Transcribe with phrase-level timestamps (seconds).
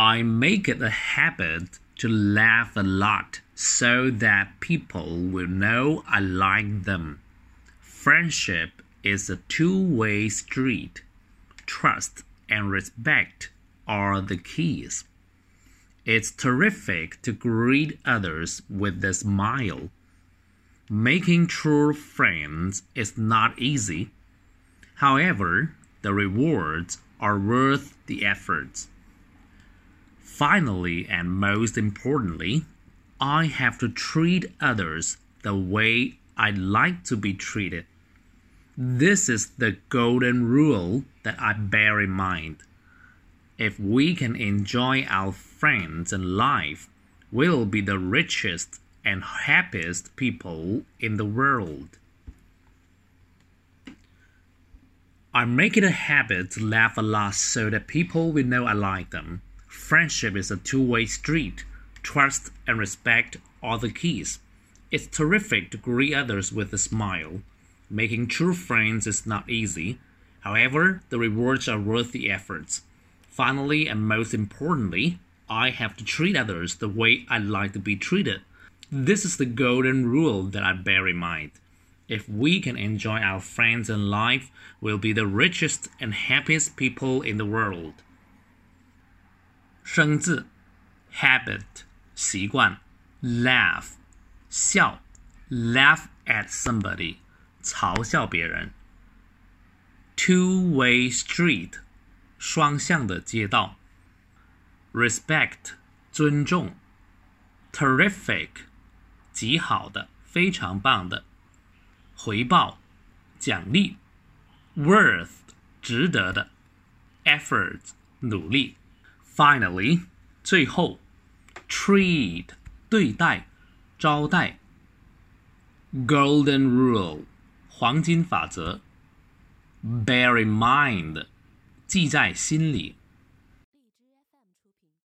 [0.00, 6.20] I make it a habit to laugh a lot so that people will know I
[6.20, 7.18] like them.
[7.80, 11.02] Friendship is a two way street.
[11.66, 13.50] Trust and respect
[13.88, 15.02] are the keys.
[16.04, 19.90] It's terrific to greet others with a smile.
[20.88, 24.12] Making true friends is not easy.
[24.94, 28.86] However, the rewards are worth the efforts.
[30.38, 32.64] Finally, and most importantly,
[33.20, 37.86] I have to treat others the way I'd like to be treated.
[38.76, 42.58] This is the golden rule that I bear in mind.
[43.58, 46.88] If we can enjoy our friends and life,
[47.32, 51.98] we'll be the richest and happiest people in the world.
[55.34, 58.74] I make it a habit to laugh a lot so that people will know I
[58.74, 59.42] like them.
[59.68, 61.64] Friendship is a two way street.
[62.02, 64.38] Trust and respect are the keys.
[64.90, 67.42] It's terrific to greet others with a smile.
[67.90, 69.98] Making true friends is not easy.
[70.40, 72.82] However, the rewards are worth the efforts.
[73.28, 75.18] Finally, and most importantly,
[75.50, 78.40] I have to treat others the way I'd like to be treated.
[78.90, 81.50] This is the golden rule that I bear in mind.
[82.08, 84.50] If we can enjoy our friends and life,
[84.80, 87.92] we'll be the richest and happiest people in the world.
[89.90, 90.46] 生字
[91.14, 91.64] habit
[92.14, 92.78] 习惯
[93.22, 93.92] laugh
[94.50, 95.00] 笑
[95.48, 97.16] laugh at somebody
[97.62, 98.70] 嘲笑别人
[100.14, 101.78] two way street
[102.38, 103.76] 双向的街道
[104.92, 105.72] respect
[106.12, 106.76] 尊重
[107.72, 108.50] terrific
[109.32, 111.24] 极好的非常棒的
[112.14, 112.78] 回报
[113.38, 113.96] 奖励
[114.76, 115.30] worth
[115.80, 116.50] 值得的
[117.24, 117.80] effort
[118.20, 118.76] 努力
[119.37, 120.01] finally
[120.43, 120.99] 最后
[121.67, 122.45] treat
[122.89, 123.47] 对待
[123.97, 124.59] 招待
[125.93, 127.21] golden rule
[127.69, 128.81] 黄金法则
[129.83, 131.25] bear in mind
[131.87, 132.95] 记在心里